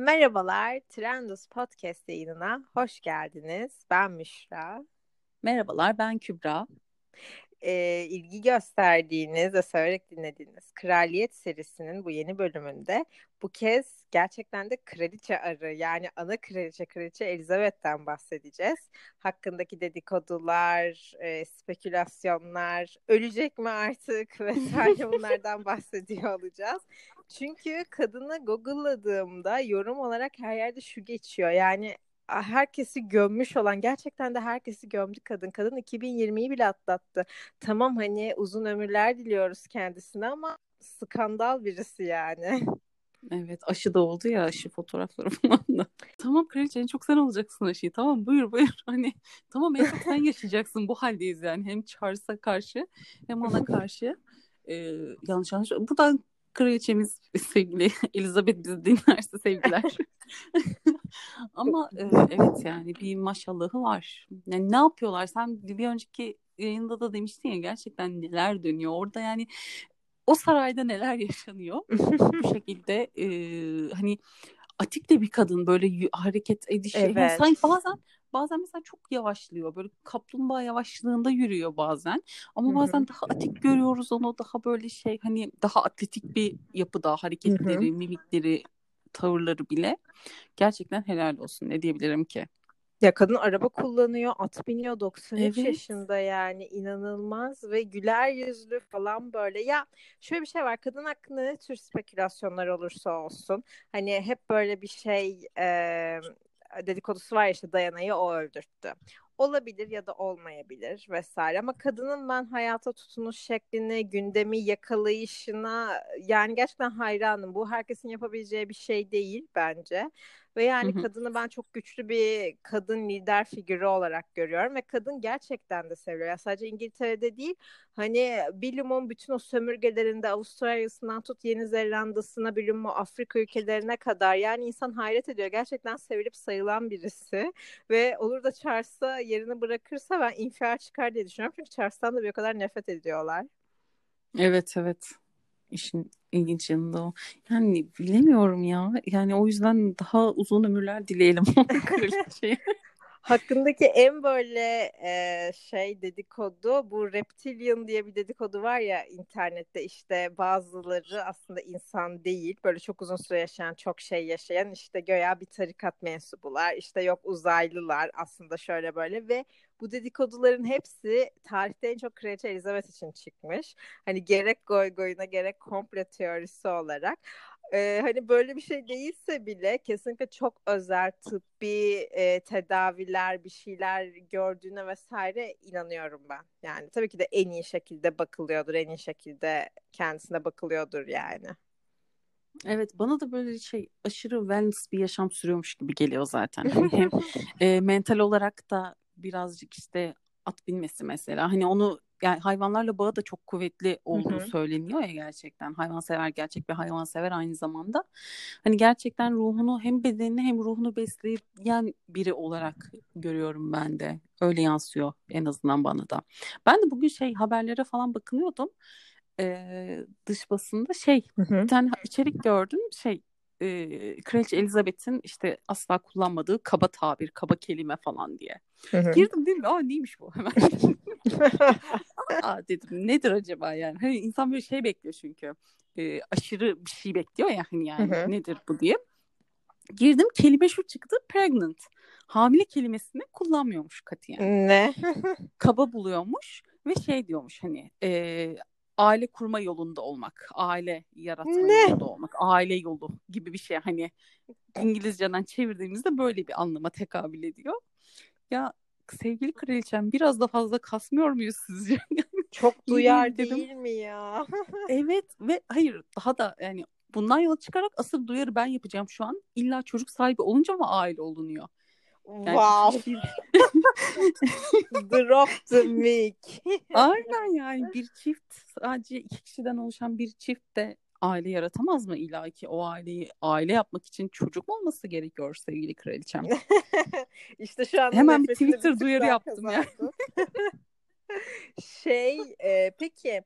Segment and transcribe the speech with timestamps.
[0.00, 3.84] Merhabalar, Trendus Podcast yayınına hoş geldiniz.
[3.90, 4.84] Ben Müşra.
[5.42, 6.66] Merhabalar, ben Kübra.
[7.62, 13.04] Ee, ilgi gösterdiğiniz ve severek dinlediğiniz Kraliyet serisinin bu yeni bölümünde
[13.42, 18.90] bu kez gerçekten de kraliçe arı yani ana kraliçe kraliçe Elizabeth'ten bahsedeceğiz.
[19.18, 26.82] Hakkındaki dedikodular, e, spekülasyonlar, ölecek mi artık vesaire bunlardan bahsediyor olacağız.
[27.28, 31.50] Çünkü kadını Google'ladığımda yorum olarak her yerde şu geçiyor.
[31.50, 31.96] Yani
[32.30, 35.50] herkesi gömmüş olan gerçekten de herkesi gömdü kadın.
[35.50, 37.26] Kadın 2020'yi bile atlattı.
[37.60, 42.66] Tamam hani uzun ömürler diliyoruz kendisine ama skandal birisi yani.
[43.30, 45.86] Evet aşı da oldu ya aşı fotoğrafları falan da.
[46.18, 47.92] tamam kraliçe en çok sen olacaksın aşıyı.
[47.92, 48.68] Tamam buyur buyur.
[48.86, 49.12] Hani
[49.50, 50.88] tamam en çok sen yaşayacaksın.
[50.88, 51.64] Bu haldeyiz yani.
[51.64, 52.86] Hem Charles'a karşı
[53.26, 54.16] hem ona karşı.
[54.68, 54.92] Ee,
[55.28, 55.70] yanlış yanlış.
[55.70, 59.96] Buradan kraliçemiz sevgili Elizabeth bizi dinlerse sevgiler.
[61.54, 64.28] Ama e, evet yani bir maşallahı var.
[64.46, 65.26] Yani ne yapıyorlar?
[65.26, 69.46] Sen bir önceki yayında da demiştin ya gerçekten neler dönüyor orada yani
[70.26, 71.80] o sarayda neler yaşanıyor
[72.34, 73.26] bu şekilde e,
[73.94, 74.18] hani
[74.78, 77.16] atik de bir kadın böyle hareket edişi evet.
[77.16, 77.94] yani sanki bazen
[78.32, 82.22] bazen mesela çok yavaşlıyor böyle kaplumbağa yavaşlığında yürüyor bazen
[82.54, 87.92] ama bazen daha atik görüyoruz onu daha böyle şey hani daha atletik bir yapıda hareketleri
[87.92, 88.62] mimikleri
[89.12, 89.96] tavırları bile
[90.56, 92.46] gerçekten helal olsun ne diyebilirim ki.
[93.00, 95.66] Ya kadın araba kullanıyor, at biniyor 93 evet.
[95.66, 99.62] yaşında yani inanılmaz ve güler yüzlü falan böyle.
[99.62, 99.86] Ya
[100.20, 104.88] şöyle bir şey var kadın hakkında ne tür spekülasyonlar olursa olsun hani hep böyle bir
[104.88, 106.20] şey e,
[106.86, 108.94] dedikodusu var işte Dayana'yı o öldürttü
[109.40, 116.90] olabilir ya da olmayabilir vesaire ama kadının ben hayata tutunuş şeklini, gündemi yakalayışına yani gerçekten
[116.90, 117.54] hayranım.
[117.54, 120.10] Bu herkesin yapabileceği bir şey değil bence.
[120.56, 125.90] Ve yani kadını ben çok güçlü bir kadın lider figürü olarak görüyorum ve kadın gerçekten
[125.90, 126.28] de seviyor.
[126.28, 127.54] Ya sadece İngiltere'de değil
[127.96, 134.92] hani bilumum bütün o sömürgelerinde Avustralya'sından tut Yeni Zelanda'sına bilumum Afrika ülkelerine kadar yani insan
[134.92, 135.48] hayret ediyor.
[135.48, 137.52] Gerçekten sevilip sayılan birisi
[137.90, 141.54] ve olur da Charles'a yerini bırakırsa ben infial çıkar diye düşünüyorum.
[141.56, 143.46] Çünkü Charles'tan da bir o kadar nefret ediyorlar.
[144.38, 145.12] Evet evet.
[145.70, 147.14] İşin ilginç yanında o.
[147.50, 148.92] Yani bilemiyorum ya.
[149.06, 151.44] Yani o yüzden daha uzun ömürler dileyelim.
[153.20, 160.38] Hakkındaki en böyle e, şey dedikodu bu reptilian diye bir dedikodu var ya internette işte
[160.38, 165.46] bazıları aslında insan değil böyle çok uzun süre yaşayan çok şey yaşayan işte göya bir
[165.46, 169.44] tarikat mensubular işte yok uzaylılar aslında şöyle böyle ve
[169.80, 173.74] bu dedikoduların hepsi tarihte en çok Kraliçe Elizabeth için çıkmış.
[174.04, 177.18] Hani gerek goy goyuna gerek komple teorisi olarak.
[177.72, 184.06] Ee, hani böyle bir şey değilse bile kesinlikle çok özel tıbbi e, tedaviler bir şeyler
[184.06, 186.44] gördüğüne vesaire inanıyorum ben.
[186.62, 191.46] Yani tabii ki de en iyi şekilde bakılıyordur, en iyi şekilde kendisine bakılıyordur yani.
[192.64, 196.64] Evet bana da böyle şey aşırı wellness bir yaşam sürüyormuş gibi geliyor zaten.
[196.90, 197.10] Hem
[197.60, 200.14] e, mental olarak da birazcık işte
[200.44, 201.52] at binmesi mesela.
[201.52, 204.46] Hani onu yani hayvanlarla bağı da çok kuvvetli olduğu Hı-hı.
[204.46, 205.74] söyleniyor ya gerçekten.
[205.74, 208.04] Hayvansever gerçek bir hayvansever aynı zamanda.
[208.64, 214.20] Hani gerçekten ruhunu hem bedenini hem ruhunu besleyen biri olarak görüyorum ben de.
[214.40, 216.22] Öyle yansıyor en azından bana da.
[216.66, 218.68] Ben de bugün şey haberlere falan bakınıyordum.
[219.40, 221.62] Ee, dış basında şey Hı-hı.
[221.62, 222.80] bir tane içerik gördüm.
[222.92, 223.22] Şey
[223.60, 228.60] e, Kraliçe Elizabeth'in işte asla kullanmadığı kaba tabir, kaba kelime falan diye.
[228.90, 229.12] Hı-hı.
[229.12, 229.66] Girdim değil mi?
[229.66, 230.52] Aa neymiş bu hemen.
[232.42, 233.98] Aa dedim nedir acaba yani?
[234.00, 235.54] Hani insan böyle şey bekliyor çünkü.
[235.98, 238.30] E, aşırı bir şey bekliyor ya hani yani Hı-hı.
[238.30, 238.96] nedir bu diye.
[239.96, 241.78] Girdim kelime şu çıktı pregnant.
[242.26, 244.68] Hamile kelimesini kullanmıyormuş katiyen.
[244.68, 244.94] Ne?
[245.58, 248.56] Kaba buluyormuş ve şey diyormuş hani e,
[248.96, 251.80] aile kurma yolunda olmak, aile yaratma ne?
[251.80, 254.10] yolunda olmak, aile yolu gibi bir şey hani
[254.82, 257.74] İngilizceden çevirdiğimizde böyle bir anlama tekabül ediyor.
[258.50, 258.72] Ya
[259.22, 261.98] sevgili kraliçem biraz da fazla kasmıyor muyuz sizce?
[262.50, 264.46] Çok duyar değil mi ya?
[264.88, 266.84] evet ve hayır daha da yani
[267.14, 269.42] bundan yola çıkarak asıl duyarı ben yapacağım şu an.
[269.54, 271.68] İlla çocuk sahibi olunca mı aile olunuyor?
[272.24, 272.92] Wow.
[275.10, 276.36] Drop the mic.
[276.94, 282.50] Aynen yani bir çift sadece iki kişiden oluşan bir çift de aile yaratamaz mı illa
[282.50, 286.44] ki o aileyi aile yapmak için çocuk olması gerekiyor sevgili kraliçem.
[287.58, 289.84] İşte şu an hemen bir Twitter duyarı yaptım ya.
[291.82, 293.42] şey e, peki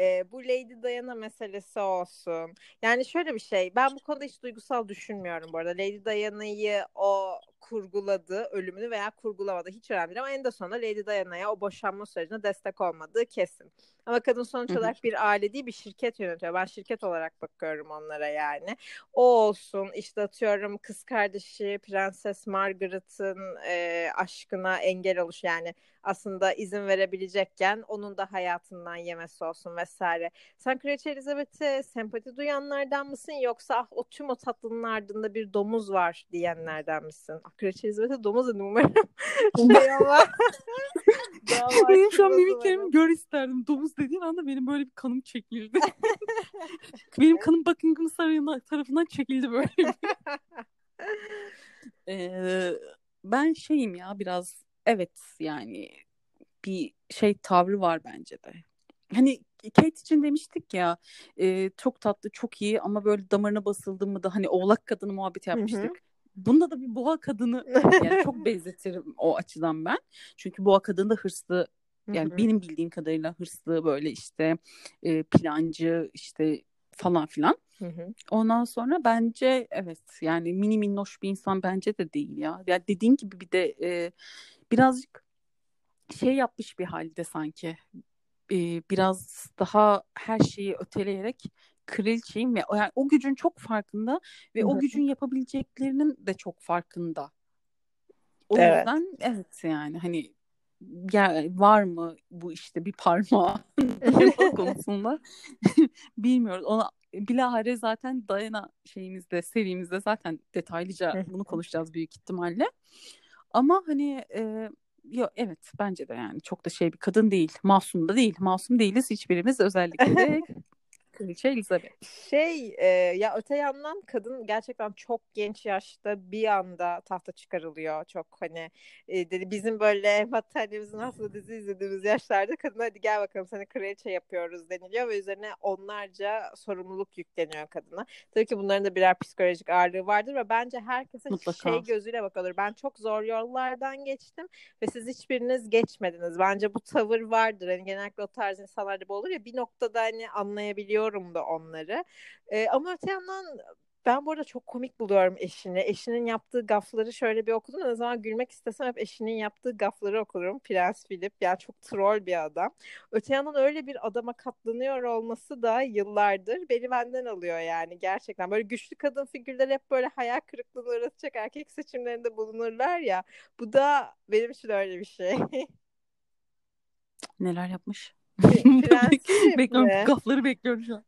[0.00, 2.54] e, bu Lady Diana meselesi olsun.
[2.82, 3.72] Yani şöyle bir şey.
[3.76, 5.70] Ben bu konuda hiç duygusal düşünmüyorum bu arada.
[5.70, 11.06] Lady Diana'yı o kurguladı ölümünü veya kurgulamadı hiç önemli değil ama en de sonunda Lady
[11.06, 13.72] Diana'ya o boşanma sürecine destek olmadığı kesin.
[14.06, 16.54] Ama kadın sonuç olarak bir aile değil bir şirket yönetiyor.
[16.54, 18.76] Ben şirket olarak bakıyorum onlara yani.
[19.12, 25.74] O olsun işte atıyorum kız kardeşi Prenses Margaret'ın e, aşkına engel oluş yani
[26.04, 30.30] aslında izin verebilecekken onun da hayatından yemesi olsun vesaire.
[30.58, 35.92] Sen Kraliçe Elizabeth'e sempati duyanlardan mısın yoksa ah, o tüm o tatlının ardında bir domuz
[35.92, 37.34] var diyenlerden misin?
[37.44, 38.92] Ah, Kraliçe Elizabeth'e domuz dedim umarım.
[39.56, 40.18] şey ama.
[41.88, 43.66] benim şu an mimiklerimi gör isterdim.
[43.66, 45.78] Domuz dediğin anda benim böyle bir kanım çekildi.
[47.20, 49.94] benim kanım Buckingham Sarayı'nın tarafından çekildi böyle.
[52.08, 52.72] ee,
[53.24, 55.90] ben şeyim ya biraz evet yani
[56.64, 58.52] bir şey tavrı var bence de.
[59.14, 59.40] Hani
[59.74, 60.96] Kate için demiştik ya
[61.36, 65.46] e, çok tatlı çok iyi ama böyle damarına basıldı mı da hani oğlak kadını muhabbet
[65.46, 65.82] yapmıştık.
[65.82, 65.94] Hı hı.
[66.36, 67.64] Bunda da bir boğa kadını
[68.04, 69.98] yani çok benzetirim o açıdan ben.
[70.36, 71.66] Çünkü boğa kadını da hırslı
[72.12, 72.38] yani Hı-hı.
[72.38, 74.58] benim bildiğim kadarıyla hırslı böyle işte
[75.02, 77.58] e, plancı işte falan filan.
[77.78, 78.14] Hı-hı.
[78.30, 82.64] Ondan sonra bence evet yani mini minnoş bir insan bence de değil ya.
[82.66, 84.12] Yani dediğin gibi bir de e,
[84.72, 85.24] birazcık
[86.20, 87.76] şey yapmış bir halde sanki.
[88.52, 91.42] Ee, biraz daha her şeyi öteleyerek
[91.86, 94.20] kraliçeyim ve yani o gücün çok farkında
[94.54, 94.68] ve Hı-hı.
[94.68, 97.30] o gücün yapabileceklerinin de çok farkında.
[98.48, 98.78] O evet.
[98.78, 100.34] yüzden evet yani hani
[101.12, 103.56] ya, var mı bu işte bir parmağı
[104.56, 105.18] konusunda
[106.18, 106.64] bilmiyoruz.
[106.64, 112.70] Ona bilahare zaten Dayana şeyimizde serimizde zaten detaylıca bunu konuşacağız büyük ihtimalle.
[113.54, 114.70] Ama hani e,
[115.04, 117.52] Yo, evet bence de yani çok da şey bir kadın değil.
[117.62, 118.36] Masum da değil.
[118.40, 120.42] Masum değiliz hiçbirimiz özellikle de
[121.14, 122.04] Kraliçe Elizabeth.
[122.30, 128.04] Şey e, ya öte yandan kadın gerçekten çok genç yaşta bir anda tahta çıkarılıyor.
[128.04, 128.70] Çok hani
[129.08, 134.10] e, dedi bizim böyle battaniemizin aslında dizi izlediğimiz yaşlarda kadın hadi gel bakalım seni kraliçe
[134.10, 138.06] yapıyoruz deniliyor ve üzerine onlarca sorumluluk yükleniyor kadına.
[138.34, 141.70] Tabii ki bunların da birer psikolojik ağırlığı vardır ve bence herkese Mutlaka.
[141.70, 142.56] şey gözüyle bakılır.
[142.56, 144.48] Ben çok zor yollardan geçtim
[144.82, 146.38] ve siz hiçbiriniz geçmediniz.
[146.38, 147.68] Bence bu tavır vardır.
[147.68, 152.04] Hani genellikle o tarz insanlarda bu olur ya bir noktada hani anlayabiliyor seviyorum da onları.
[152.48, 153.46] E, ama öte yandan
[154.06, 155.80] ben bu arada çok komik buluyorum eşini.
[155.80, 157.80] Eşinin yaptığı gafları şöyle bir okudum.
[157.80, 160.58] Ne zaman gülmek istesem hep eşinin yaptığı gafları okurum.
[160.58, 162.74] Prens Philip yani çok troll bir adam.
[163.12, 168.50] Öte yandan öyle bir adama katlanıyor olması da yıllardır beni benden alıyor yani gerçekten.
[168.50, 173.22] Böyle güçlü kadın figürler hep böyle hayal kırıklığına uğratacak erkek seçimlerinde bulunurlar ya.
[173.60, 175.36] Bu da benim için öyle bir şey.
[177.40, 178.14] Neler yapmış?
[178.88, 180.04] Prens bekliyorum.
[180.06, 181.04] Gafları bekliyorum şu an.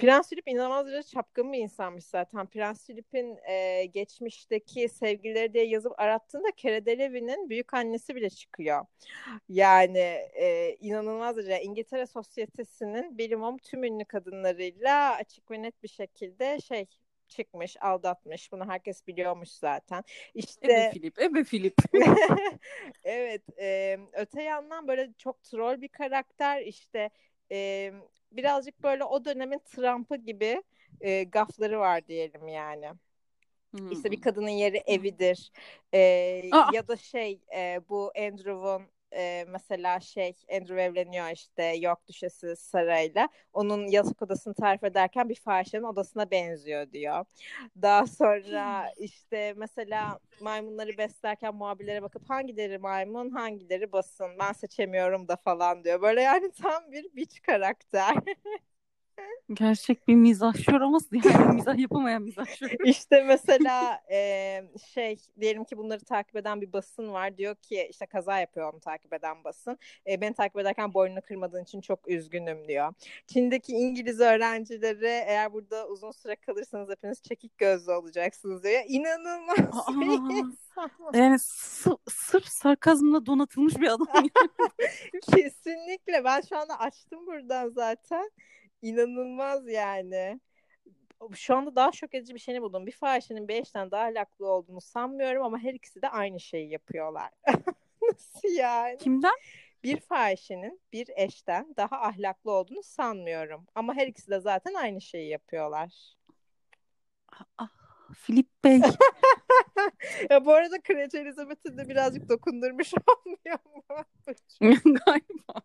[0.00, 2.46] Prens Philip inanılmaz derece çapkın bir insanmış zaten.
[2.46, 8.86] Prens Philip'in e, geçmişteki sevgilileri diye yazıp arattığında Keredelevi'nin büyük annesi bile çıkıyor.
[9.48, 9.98] Yani
[10.34, 16.86] e, inanılmaz derece İngiltere sosyetesinin bilimum tüm ünlü kadınlarıyla açık ve net bir şekilde şey
[17.30, 18.52] çıkmış, aldatmış.
[18.52, 20.04] Bunu herkes biliyormuş zaten.
[20.34, 21.74] İşte Ebe Filip, Ebe Filip.
[23.04, 26.62] evet, e, öte yandan böyle çok troll bir karakter.
[26.62, 27.10] İşte
[27.52, 27.92] e,
[28.32, 30.62] birazcık böyle o dönemin Trump'ı gibi
[31.00, 32.90] e, gafları var diyelim yani.
[33.70, 33.92] Hmm.
[33.92, 35.52] İşte bir kadının yeri evidir.
[35.92, 35.98] E,
[36.72, 43.28] ya da şey e, bu Andrew'un e, mesela şey Andrew evleniyor işte York Düşesi Saray'la.
[43.52, 47.24] Onun yatak odasını tarif ederken bir fahişenin odasına benziyor diyor.
[47.82, 55.36] Daha sonra işte mesela maymunları beslerken muhabirlere bakıp hangileri maymun hangileri basın ben seçemiyorum da
[55.36, 56.02] falan diyor.
[56.02, 58.14] Böyle yani tam bir biç karakter.
[59.52, 62.70] Gerçek bir mizahşör ama yani mizah yapamayan mizahşör.
[62.84, 64.62] İşte mesela e,
[64.94, 67.38] şey diyelim ki bunları takip eden bir basın var.
[67.38, 69.78] Diyor ki işte kaza yapıyor onu takip eden basın.
[70.06, 72.94] E, beni takip ederken boynunu kırmadığın için çok üzgünüm diyor.
[73.26, 78.82] Çin'deki İngiliz öğrencileri eğer burada uzun süre kalırsanız hepiniz çekik gözlü olacaksınız diyor.
[78.88, 79.58] İnanılmaz.
[79.58, 81.38] Aa, yani
[82.08, 84.06] sırf sarkazmla donatılmış bir adam.
[85.34, 86.24] Kesinlikle.
[86.24, 88.30] Ben şu anda açtım buradan zaten.
[88.82, 90.40] İnanılmaz yani.
[91.34, 92.86] Şu anda daha şok edici bir şeyini buldum.
[92.86, 97.30] Bir fahişenin bir eşten daha ahlaklı olduğunu sanmıyorum ama her ikisi de aynı şeyi yapıyorlar.
[98.02, 98.98] Nasıl yani?
[98.98, 99.34] Kimden?
[99.84, 103.66] Bir fahişenin bir eşten daha ahlaklı olduğunu sanmıyorum.
[103.74, 106.16] Ama her ikisi de zaten aynı şeyi yapıyorlar.
[107.58, 107.68] Ah,
[108.14, 108.80] Filip Bey.
[110.30, 112.92] ya bu arada Kraliçe Elizabeth'i de birazcık dokundurmuş
[113.26, 114.04] olmuyor mu?
[115.06, 115.62] Galiba.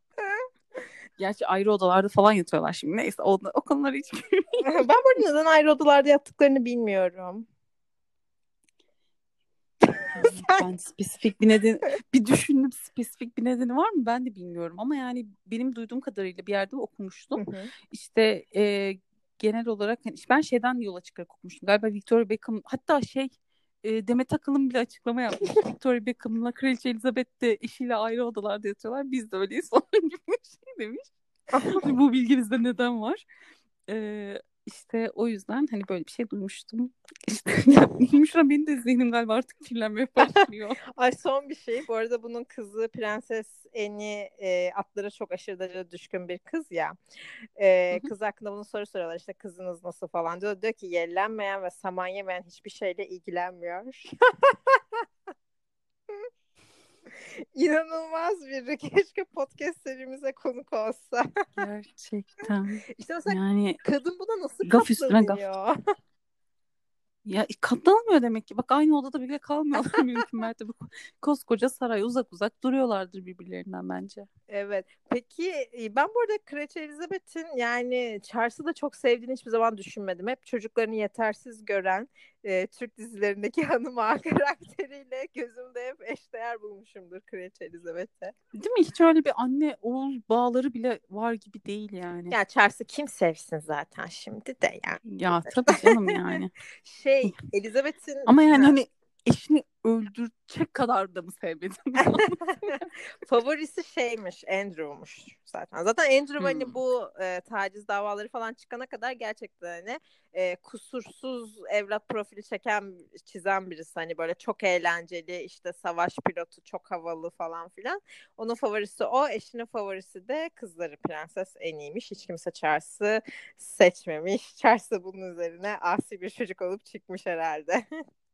[1.17, 2.97] Gerçi ayrı odalarda falan yatıyorlar şimdi.
[2.97, 4.13] Neyse o, o konuları hiç
[4.65, 7.47] ben burada neden ayrı odalarda yattıklarını bilmiyorum.
[10.61, 11.79] ben spesifik bir neden
[12.13, 16.47] bir düşündüm spesifik bir nedeni var mı ben de bilmiyorum ama yani benim duyduğum kadarıyla
[16.47, 17.47] bir yerde okumuştum.
[17.47, 17.65] Hı hı.
[17.91, 18.93] İşte e,
[19.39, 21.67] genel olarak hani ben şeyden yola çıkarak okumuştum.
[21.67, 23.29] Galiba Victoria Beckham hatta şey
[23.85, 25.49] e, Demet Akalın bile açıklama yapmış.
[25.65, 29.11] Victoria Beckham'la Kraliçe Elizabeth de eşiyle ayrı odalarda yatıyorlar.
[29.11, 31.07] Biz de öyleyiz falan gibi bir şey demiş.
[31.97, 33.25] Bu bilginizde neden var?
[33.89, 36.93] Ee, işte o yüzden hani böyle bir şey duymuştum.
[37.27, 37.51] İşte
[38.17, 40.77] Müşra benim de zihnim galiba artık kirlenmeye başlıyor.
[40.97, 41.87] Ay son bir şey.
[41.87, 46.93] Bu arada bunun kızı Prenses Eni e, atlara çok aşırı derecede düşkün bir kız ya.
[47.61, 49.15] E, kız hakkında bunu soru soruyorlar.
[49.15, 50.61] İşte kızınız nasıl falan diyor.
[50.61, 53.85] Diyor ki yerlenmeyen ve saman yemeyen hiçbir şeyle ilgilenmiyor.
[57.53, 58.77] İnanılmaz biri.
[58.95, 61.23] Keşke podcast serimize konuk olsa.
[61.57, 62.79] Gerçekten.
[62.97, 65.25] İşte mesela yani, kadın buna nasıl gaf katlanıyor?
[65.27, 65.77] Gaf.
[67.25, 68.57] Ya katlanamıyor demek ki.
[68.57, 70.71] Bak aynı odada bile kalmıyorlar mümkün mertebe.
[71.21, 74.21] Koskoca saray uzak uzak duruyorlardır birbirlerinden bence.
[74.47, 74.85] Evet.
[75.09, 80.27] Peki e, ben bu arada Kraliçe Elizabeth'in yani Charles'ı da çok sevdiğini hiçbir zaman düşünmedim.
[80.27, 82.07] Hep çocuklarını yetersiz gören
[82.45, 88.33] e, Türk dizilerindeki hanım ağa karakteriyle gözümde hep eşdeğer bulmuşumdur Kraliçe Elizabeth'e.
[88.53, 88.85] Değil mi?
[88.85, 92.33] Hiç öyle bir anne oğul bağları bile var gibi değil yani.
[92.33, 95.23] Ya Charles'ı kim sevsin zaten şimdi de yani.
[95.23, 96.51] Ya tabii canım yani.
[96.83, 98.87] şey Elizabeth'in Ama yani hani
[99.25, 101.75] eşini öldürecek kadar da mı sevmedin?
[103.27, 105.83] Favorisi şeymiş, Andrew'muş zaten.
[105.83, 106.61] Zaten Andrew hani hmm.
[106.61, 109.99] hani bu e, taciz davaları falan çıkana kadar gerçekten hani
[110.33, 113.93] e, kusursuz evlat profili çeken, çizen birisi.
[113.93, 118.01] Hani böyle çok eğlenceli, işte savaş pilotu, çok havalı falan filan.
[118.37, 122.11] Onun favorisi o, eşinin favorisi de kızları Prenses Annie'ymiş.
[122.11, 123.21] Hiç kimse Charles'ı
[123.57, 124.55] seçmemiş.
[124.55, 127.85] Charles bunun üzerine asi bir çocuk olup çıkmış herhalde.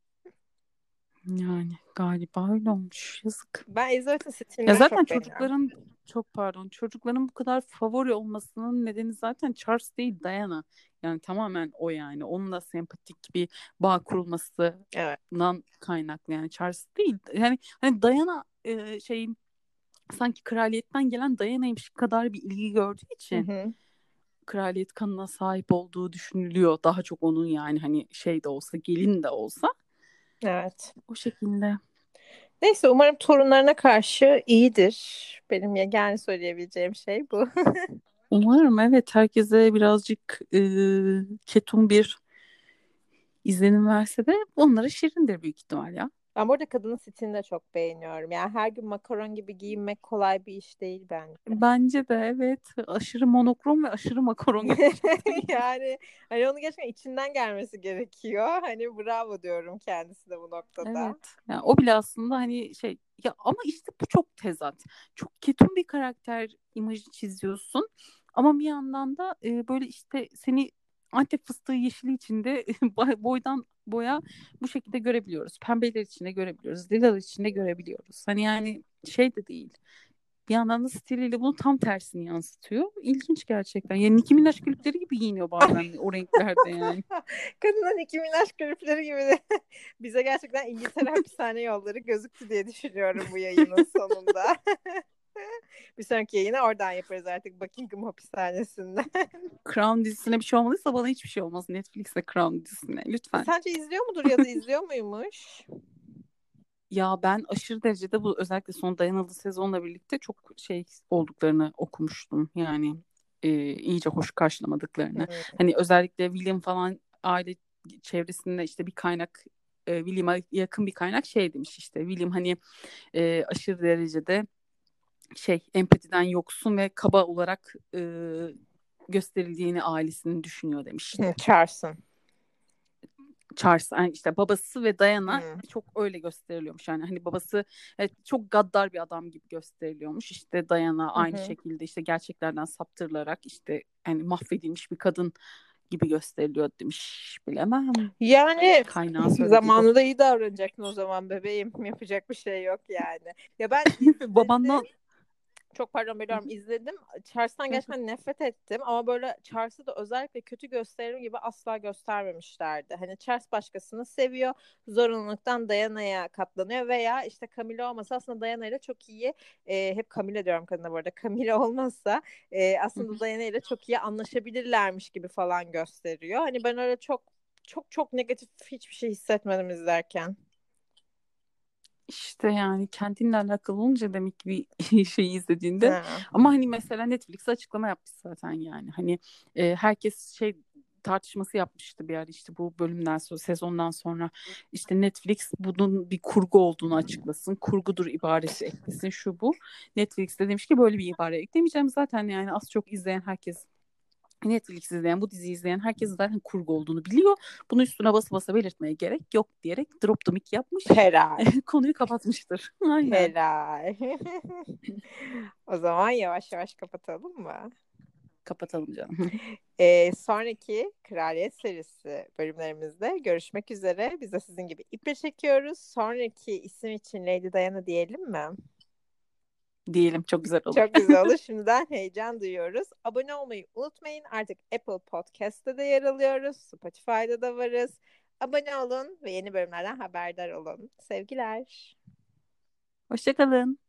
[1.26, 3.22] Yani galiba öyle olmuş.
[3.24, 3.66] Yazık.
[3.68, 5.96] Ben Elizabeth'in stilini Ya zaten çok çocukların beğeniyorum.
[6.06, 10.64] çok pardon çocukların bu kadar favori olmasının nedeni zaten Charles değil Diana.
[11.04, 12.26] Yani tamamen o yani.
[12.26, 13.50] Onunla sempatik bir
[13.80, 15.20] bağ kurulmasından evet.
[15.80, 17.18] kaynaklı yani Charles değil.
[17.34, 19.38] Yani hani Diana e, şeyin
[20.18, 23.74] sanki kraliyetten gelen Diana'ymış kadar bir ilgi gördüğü için hı hı.
[24.46, 26.78] kraliyet kanına sahip olduğu düşünülüyor.
[26.84, 29.68] Daha çok onun yani hani şey de olsa gelin de olsa
[30.44, 30.94] Evet.
[31.08, 31.78] O şekilde.
[32.62, 35.42] Neyse umarım torunlarına karşı iyidir.
[35.50, 37.48] Benim yani söyleyebileceğim şey bu.
[38.32, 40.60] umarım evet herkese birazcık e,
[41.46, 42.18] ketum bir
[43.44, 46.10] izlenim verse de onlara şirindir büyük ihtimal ya.
[46.36, 48.32] Ben burada kadının stilini de çok beğeniyorum.
[48.32, 51.36] Yani her gün makaron gibi giyinmek kolay bir iş değil bence.
[51.50, 52.60] Bence de evet.
[52.88, 54.66] Aşırı monokrom ve aşırı makaron.
[55.48, 55.98] yani
[56.30, 58.48] hani onu gerçekten içinden gelmesi gerekiyor.
[58.62, 61.08] Hani bravo diyorum kendisi de bu noktada.
[61.08, 61.28] Evet.
[61.50, 64.84] Yani o bile aslında hani şey ya ama işte bu çok tezat.
[65.16, 67.88] Çok ketum bir karakter imajı çiziyorsun.
[68.34, 70.72] Ama bir yandan da e, böyle işte seni
[71.12, 72.66] Antep fıstığı yeşili içinde
[73.18, 74.22] boydan boya
[74.62, 75.60] bu şekilde görebiliyoruz.
[75.60, 76.92] Pembeler içinde görebiliyoruz.
[76.92, 78.24] Lilalar içinde görebiliyoruz.
[78.28, 79.70] Hani yani şey de değil.
[80.50, 82.92] Bir yandan da stiliyle bunu tam tersini yansıtıyor.
[83.02, 83.96] İlginç gerçekten.
[83.96, 87.04] Yani Nicki Minaj klipleri gibi giyiniyor bazen o renklerde yani.
[87.60, 89.40] Kadının Nicki Minaj klipleri gibi de
[90.00, 94.44] bize gerçekten İngiltere hapishane yolları gözüktü diye düşünüyorum bu yayının sonunda.
[96.02, 99.06] bir sonraki yayını oradan yaparız artık Buckingham hapishanesinden.
[99.74, 101.70] Crown dizisine bir şey olmadıysa bana hiçbir şey olmaz.
[101.70, 103.44] Netflix'te Crown dizisine lütfen.
[103.44, 105.62] Sence izliyor mudur ya da izliyor muymuş?
[106.92, 112.50] Ya ben aşırı derecede bu özellikle son dayanıldı sezonla birlikte çok şey olduklarını okumuştum.
[112.56, 112.96] Yani
[113.44, 115.28] e, iyice hoş karşılamadıklarını.
[115.30, 115.54] Evet.
[115.58, 117.56] Hani özellikle William falan aile
[118.02, 119.46] çevresinde işte bir kaynak
[119.88, 122.58] e, William'a yakın bir kaynak şey demiş işte William hani
[123.14, 124.46] e, aşırı derecede
[125.36, 128.02] şey empatiden yoksun ve kaba olarak e,
[129.10, 131.16] gösterildiğini ailesinin düşünüyor demiş.
[131.38, 131.98] Charles'ın.
[133.56, 135.60] Charles yani işte babası ve Diana hmm.
[135.60, 137.66] çok öyle gösteriliyormuş yani hani babası
[138.00, 141.46] evet, çok gaddar bir adam gibi gösteriliyormuş işte Diana aynı hmm.
[141.46, 145.34] şekilde işte gerçeklerden saptırılarak işte yani mahvedilmiş bir kadın
[145.90, 147.92] gibi gösteriliyor demiş bilemem.
[148.20, 148.84] Yani
[149.48, 153.34] zamanında iyi davranacaktın o zaman bebeğim yapacak bir şey yok yani.
[153.60, 153.84] Ya ben
[154.36, 154.84] babandan
[155.74, 156.96] Çok pardon biliyorum izledim.
[157.26, 162.96] Charles'tan gerçekten nefret ettim ama böyle Charles'ı da özellikle kötü gösterim gibi asla göstermemişlerdi.
[162.96, 164.54] Hani Charles başkasını seviyor.
[164.88, 169.34] Zorunluluktan Diana'ya katlanıyor veya işte Camila olmasa aslında Diana ile çok iyi
[169.66, 171.10] e, hep Camila diyorum kadına bu arada.
[171.24, 176.40] Camila olmazsa e, aslında Diana ile çok iyi anlaşabilirlermiş gibi falan gösteriyor.
[176.42, 177.24] Hani ben öyle çok
[177.64, 180.36] çok çok negatif hiçbir şey hissetmedim izlerken.
[182.12, 185.90] İşte yani kendinle alakalı olunca demek ki bir şey izlediğinde.
[185.90, 186.04] Ha.
[186.34, 188.90] Ama hani mesela Netflix açıklama yapmış zaten yani.
[188.92, 189.20] Hani
[189.56, 190.56] e, herkes şey
[191.04, 194.30] tartışması yapmıştı bir ara işte bu bölümden sonra sezondan sonra
[194.72, 197.56] işte Netflix bunun bir kurgu olduğunu açıklasın.
[197.56, 199.54] Kurgudur ibaresi eklesin şu bu.
[199.96, 203.66] Netflix de demiş ki böyle bir ibare eklemeyeceğim zaten yani az çok izleyen herkes
[204.46, 207.36] Netflix izleyen, bu diziyi izleyen herkes zaten kurgu olduğunu biliyor.
[207.72, 210.84] Bunu üstüne basa basa belirtmeye gerek yok diyerek drop the mic yapmış.
[210.90, 211.46] Helal.
[211.66, 212.74] Konuyu kapatmıştır.
[212.90, 213.12] Aynen.
[213.12, 213.96] Helal.
[215.68, 217.70] o zaman yavaş yavaş kapatalım mı?
[218.44, 219.32] Kapatalım canım.
[219.80, 224.18] Ee, sonraki Kraliyet serisi bölümlerimizde görüşmek üzere.
[224.22, 225.80] Biz de sizin gibi iple çekiyoruz.
[225.80, 228.46] Sonraki isim için Lady Diana diyelim mi?
[229.94, 230.24] Diyelim.
[230.24, 230.76] Çok güzel olur.
[230.76, 231.38] Çok güzel olur.
[231.46, 232.88] Şimdiden heyecan duyuyoruz.
[233.04, 234.24] Abone olmayı unutmayın.
[234.32, 236.58] Artık Apple Podcast'ta da yer alıyoruz.
[236.58, 238.00] Spotify'da da varız.
[238.40, 240.90] Abone olun ve yeni bölümlerden haberdar olun.
[241.00, 241.98] Sevgiler.
[243.12, 243.80] Hoşçakalın.